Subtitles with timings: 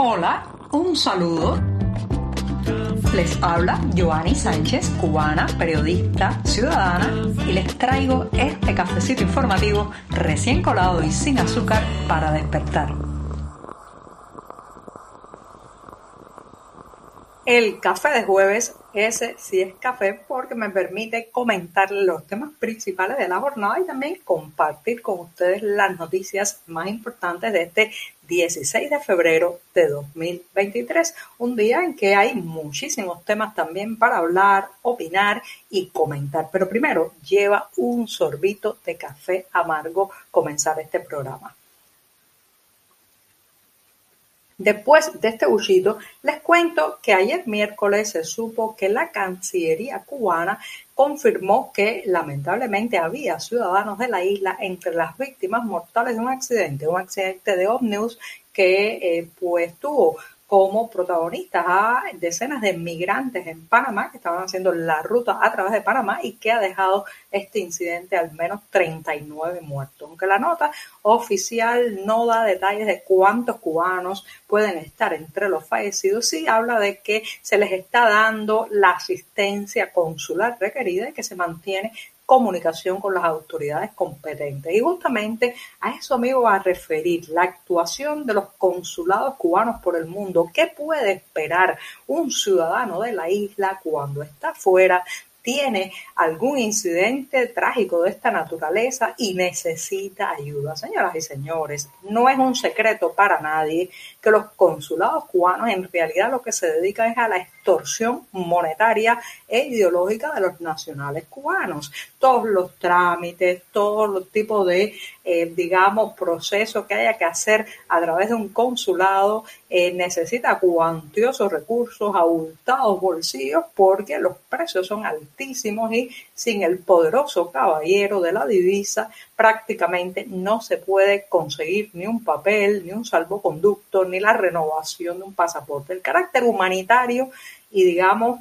[0.00, 1.60] Hola, un saludo.
[3.16, 7.10] Les habla Joanny Sánchez, cubana, periodista, ciudadana,
[7.44, 12.94] y les traigo este cafecito informativo recién colado y sin azúcar para despertar.
[17.44, 23.18] El café de jueves, ese sí es café porque me permite comentar los temas principales
[23.18, 27.90] de la jornada y también compartir con ustedes las noticias más importantes de este
[28.28, 34.68] 16 de febrero de 2023, un día en que hay muchísimos temas también para hablar,
[34.82, 36.50] opinar y comentar.
[36.52, 41.56] Pero primero, lleva un sorbito de café amargo comenzar este programa.
[44.58, 50.58] Después de este bullido, les cuento que ayer miércoles se supo que la Cancillería cubana
[50.96, 56.88] confirmó que lamentablemente había ciudadanos de la isla entre las víctimas mortales de un accidente,
[56.88, 58.18] un accidente de ómnibus
[58.52, 60.16] que eh, pues tuvo
[60.48, 65.74] como protagonistas a decenas de migrantes en Panamá que estaban haciendo la ruta a través
[65.74, 70.08] de Panamá y que ha dejado este incidente al menos 39 muertos.
[70.08, 70.70] Aunque la nota
[71.02, 77.00] oficial no da detalles de cuántos cubanos pueden estar entre los fallecidos, sí habla de
[77.00, 81.92] que se les está dando la asistencia consular requerida y que se mantiene
[82.28, 84.74] comunicación con las autoridades competentes.
[84.74, 89.96] Y justamente a eso me iba a referir, la actuación de los consulados cubanos por
[89.96, 90.50] el mundo.
[90.52, 95.02] ¿Qué puede esperar un ciudadano de la isla cuando está fuera
[95.40, 100.76] tiene algún incidente trágico de esta naturaleza y necesita ayuda.
[100.76, 103.88] Señoras y señores, no es un secreto para nadie
[104.20, 109.20] que los consulados cubanos en realidad lo que se dedican es a la extorsión monetaria
[109.46, 111.92] e ideológica de los nacionales cubanos.
[112.18, 118.00] Todos los trámites, todos los tipos de, eh, digamos, procesos que haya que hacer a
[118.00, 125.92] través de un consulado eh, necesita cuantiosos recursos, abultados bolsillos, porque los precios son altísimos
[125.92, 132.24] y sin el poderoso caballero de la divisa prácticamente no se puede conseguir ni un
[132.24, 135.92] papel, ni un salvoconducto, ni la renovación de un pasaporte.
[135.92, 137.30] El carácter humanitario
[137.70, 138.40] y digamos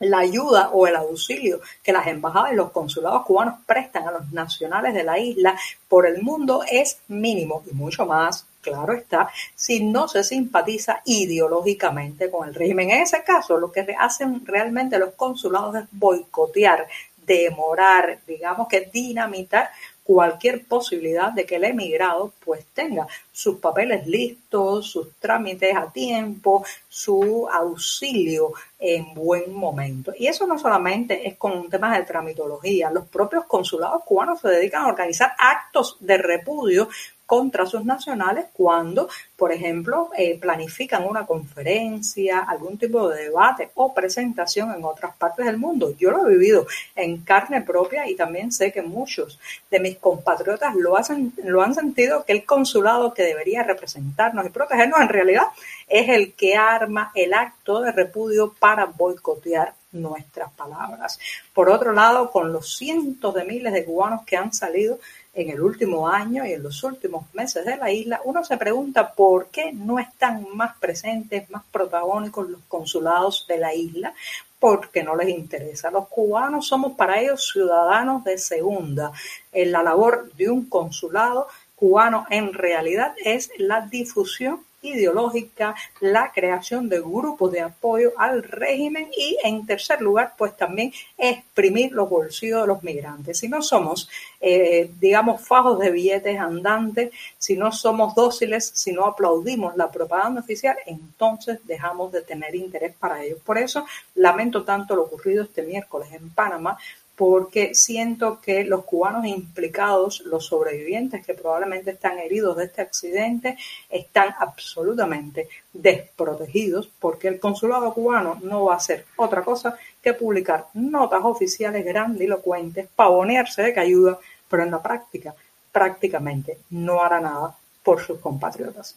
[0.00, 4.32] la ayuda o el auxilio que las embajadas y los consulados cubanos prestan a los
[4.32, 5.56] nacionales de la isla
[5.86, 12.32] por el mundo es mínimo y mucho más, claro está, si no se simpatiza ideológicamente
[12.32, 12.90] con el régimen.
[12.90, 16.88] En ese caso, lo que hacen realmente los consulados es boicotear,
[17.24, 19.70] demorar, digamos que dinamitar
[20.06, 26.64] cualquier posibilidad de que el emigrado pues tenga sus papeles listos, sus trámites a tiempo,
[26.96, 30.14] su auxilio en buen momento.
[30.18, 34.84] Y eso no solamente es con temas de tramitología, los propios consulados cubanos se dedican
[34.84, 36.88] a organizar actos de repudio
[37.26, 43.92] contra sus nacionales cuando, por ejemplo, eh, planifican una conferencia, algún tipo de debate o
[43.92, 45.94] presentación en otras partes del mundo.
[45.98, 49.40] Yo lo he vivido en carne propia y también sé que muchos
[49.70, 54.50] de mis compatriotas lo, hacen, lo han sentido que el consulado que debería representarnos y
[54.50, 55.46] protegernos en realidad
[55.86, 61.18] es el que arma el acto de repudio para boicotear nuestras palabras.
[61.54, 64.98] Por otro lado, con los cientos de miles de cubanos que han salido
[65.32, 69.12] en el último año y en los últimos meses de la isla, uno se pregunta
[69.12, 74.14] por qué no están más presentes, más protagónicos los consulados de la isla,
[74.58, 75.90] porque no les interesa.
[75.90, 79.12] Los cubanos somos para ellos ciudadanos de segunda.
[79.52, 86.88] En la labor de un consulado cubano en realidad es la difusión ideológica, la creación
[86.88, 92.62] de grupos de apoyo al régimen y, en tercer lugar, pues también exprimir los bolsillos
[92.62, 93.38] de los migrantes.
[93.38, 94.08] Si no somos,
[94.40, 100.40] eh, digamos, fajos de billetes andantes, si no somos dóciles, si no aplaudimos la propaganda
[100.40, 103.40] oficial, entonces dejamos de tener interés para ellos.
[103.44, 106.78] Por eso lamento tanto lo ocurrido este miércoles en Panamá,
[107.16, 113.56] porque siento que los cubanos implicados, los sobrevivientes que probablemente están heridos de este accidente,
[113.88, 120.66] están absolutamente desprotegidos porque el consulado cubano no va a hacer otra cosa que publicar
[120.74, 125.34] notas oficiales grandilocuentes, pavonearse de que ayuda, pero en la práctica
[125.72, 128.96] prácticamente no hará nada por sus compatriotas.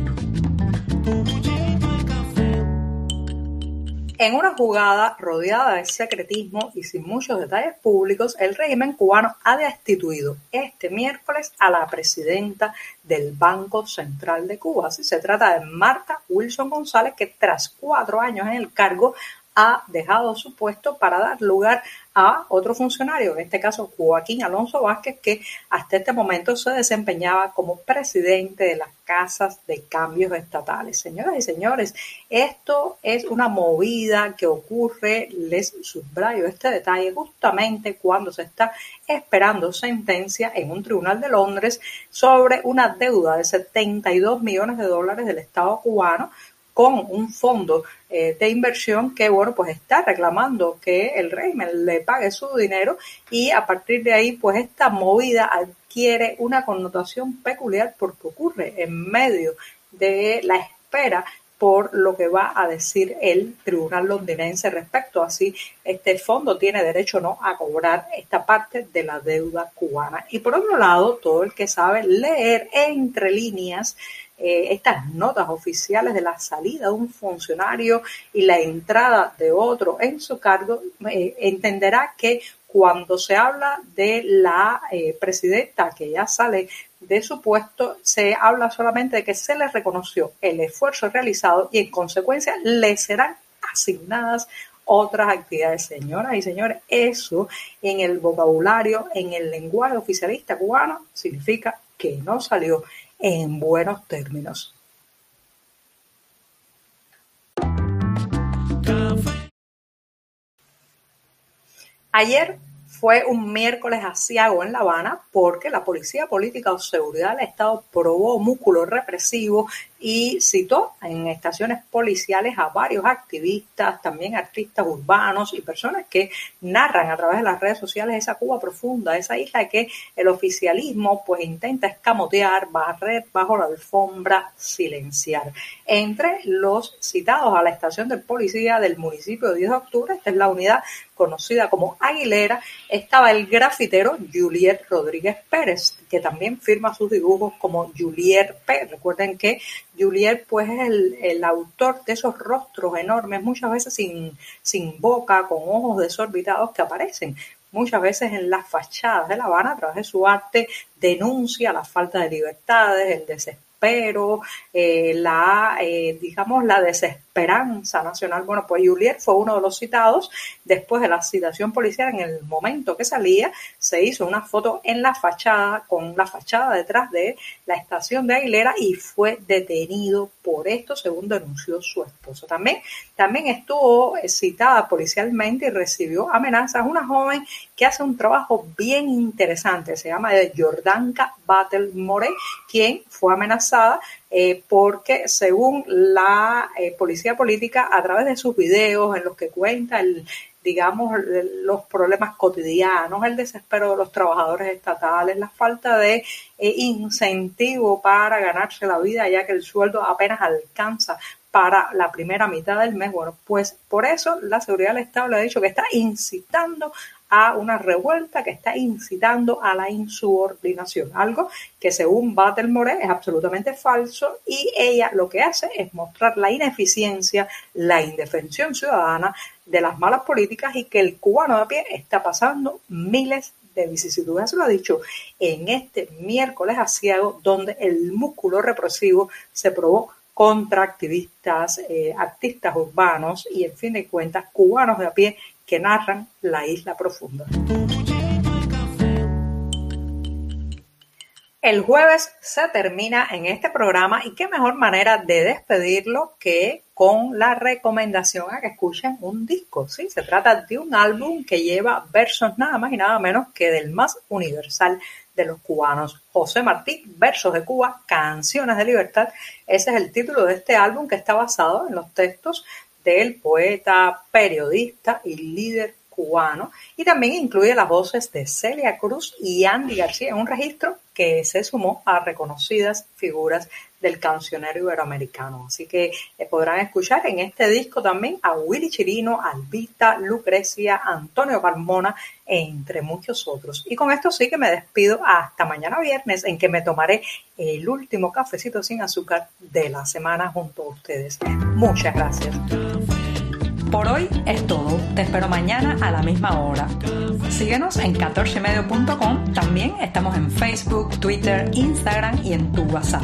[4.21, 9.57] En una jugada rodeada de secretismo y sin muchos detalles públicos, el régimen cubano ha
[9.57, 12.71] destituido este miércoles a la presidenta
[13.01, 14.89] del Banco Central de Cuba.
[14.89, 19.15] Así se trata de Marta Wilson González, que tras cuatro años en el cargo
[19.55, 21.83] ha dejado su puesto para dar lugar
[22.13, 27.53] a otro funcionario, en este caso Joaquín Alonso Vázquez, que hasta este momento se desempeñaba
[27.53, 30.99] como presidente de las casas de cambios estatales.
[30.99, 31.93] Señoras y señores,
[32.29, 38.73] esto es una movida que ocurre, les subrayo este detalle, justamente cuando se está
[39.07, 45.25] esperando sentencia en un tribunal de Londres sobre una deuda de 72 millones de dólares
[45.25, 46.31] del Estado cubano
[46.81, 51.99] con un fondo eh, de inversión que, bueno, pues está reclamando que el régimen le
[52.01, 52.97] pague su dinero
[53.29, 59.11] y a partir de ahí, pues esta movida adquiere una connotación peculiar porque ocurre en
[59.11, 59.53] medio
[59.91, 61.23] de la espera
[61.59, 66.83] por lo que va a decir el tribunal londinense respecto a si este fondo tiene
[66.83, 70.25] derecho o no a cobrar esta parte de la deuda cubana.
[70.31, 73.95] Y por otro lado, todo el que sabe leer entre líneas
[74.43, 78.01] eh, estas notas oficiales de la salida de un funcionario
[78.33, 84.23] y la entrada de otro en su cargo, eh, entenderá que cuando se habla de
[84.25, 89.55] la eh, presidenta que ya sale de su puesto, se habla solamente de que se
[89.55, 93.35] le reconoció el esfuerzo realizado y en consecuencia le serán
[93.71, 94.47] asignadas
[94.85, 95.85] otras actividades.
[95.85, 97.47] Señoras y señores, eso
[97.81, 102.83] en el vocabulario, en el lenguaje oficialista cubano, significa que no salió
[103.21, 104.73] en buenos términos.
[112.11, 112.57] Ayer
[112.87, 117.83] fue un miércoles asiago en La Habana porque la Policía Política o Seguridad del Estado
[117.91, 119.67] probó músculo represivo
[120.01, 126.31] y citó en estaciones policiales a varios activistas, también artistas urbanos y personas que
[126.61, 131.23] narran a través de las redes sociales esa Cuba profunda, esa isla que el oficialismo
[131.23, 135.53] pues intenta escamotear, barrer bajo la alfombra, silenciar.
[135.85, 140.31] Entre los citados a la estación de policía del municipio de 10 de octubre, esta
[140.31, 140.83] es la unidad
[141.21, 147.91] conocida como Aguilera, estaba el grafitero Juliet Rodríguez Pérez, que también firma sus dibujos como
[147.95, 148.87] Juliet P.
[148.89, 149.61] Recuerden que
[150.01, 150.79] Juliet pues es
[151.21, 156.81] el, autor de esos rostros enormes, muchas veces sin, sin boca, con ojos desorbitados que
[156.81, 157.35] aparecen.
[157.71, 161.85] Muchas veces en las fachadas de La Habana a través de su arte denuncia la
[161.85, 164.41] falta de libertades, el desespero,
[164.73, 168.43] eh, la, eh, digamos, la desesperación Esperanza Nacional.
[168.43, 170.29] Bueno, pues Juliet fue uno de los citados
[170.65, 172.09] después de la citación policial.
[172.09, 176.75] En el momento que salía, se hizo una foto en la fachada, con la fachada
[176.75, 182.47] detrás de la estación de Aguilera y fue detenido por esto, según denunció su esposo.
[182.47, 182.81] También,
[183.15, 186.85] también estuvo citada policialmente y recibió amenazas.
[186.85, 187.47] Una joven
[187.77, 192.27] que hace un trabajo bien interesante, se llama Jordanka Battle More,
[192.69, 194.01] quien fue amenazada
[194.33, 199.49] eh, porque según la eh, policía política, a través de sus videos en los que
[199.49, 200.25] cuenta el,
[200.63, 201.13] digamos,
[201.63, 206.23] los problemas cotidianos, el desespero de los trabajadores estatales, la falta de
[206.57, 211.17] eh, incentivo para ganarse la vida, ya que el sueldo apenas alcanza
[211.49, 213.11] para la primera mitad del mes.
[213.11, 216.93] Bueno, pues por eso la seguridad del Estado le ha dicho que está incitando
[217.31, 221.49] a una revuelta que está incitando a la insubordinación, algo
[221.79, 226.51] que según Batel More es absolutamente falso y ella lo que hace es mostrar la
[226.51, 229.33] ineficiencia, la indefensión ciudadana
[229.65, 233.87] de las malas políticas y que el cubano de a pie está pasando miles de
[233.87, 234.45] vicisitudes.
[234.45, 234.99] Eso lo ha dicho
[235.39, 243.47] en este miércoles asiago donde el músculo represivo se probó contra activistas, eh, artistas urbanos
[243.51, 245.37] y en fin de cuentas cubanos de a pie
[245.71, 247.45] que narran la isla profunda.
[251.61, 257.39] El jueves se termina en este programa y qué mejor manera de despedirlo que con
[257.39, 259.87] la recomendación a que escuchen un disco.
[259.87, 263.71] Sí, se trata de un álbum que lleva versos nada más y nada menos que
[263.71, 264.99] del más universal
[265.33, 269.29] de los cubanos, José Martí, Versos de Cuba, Canciones de Libertad.
[269.65, 272.65] Ese es el título de este álbum que está basado en los textos
[273.03, 276.71] del poeta, periodista y líder cubano.
[276.95, 281.43] Y también incluye las voces de Celia Cruz y Andy García en un registro que
[281.45, 283.69] se sumó a reconocidas figuras
[284.01, 285.65] del cancionero iberoamericano.
[285.67, 291.61] Así que eh, podrán escuchar en este disco también a Willy Chirino, Albita, Lucrecia, Antonio
[291.61, 292.15] Carmona,
[292.45, 293.85] entre muchos otros.
[293.87, 297.21] Y con esto sí que me despido hasta mañana viernes, en que me tomaré
[297.57, 301.39] el último cafecito sin azúcar de la semana junto a ustedes.
[301.75, 302.55] Muchas gracias.
[303.91, 304.97] Por hoy es todo.
[305.15, 306.87] Te espero mañana a la misma hora.
[307.49, 309.53] Síguenos en 14medio.com.
[309.53, 313.23] También estamos en Facebook, Twitter, Instagram y en tu WhatsApp.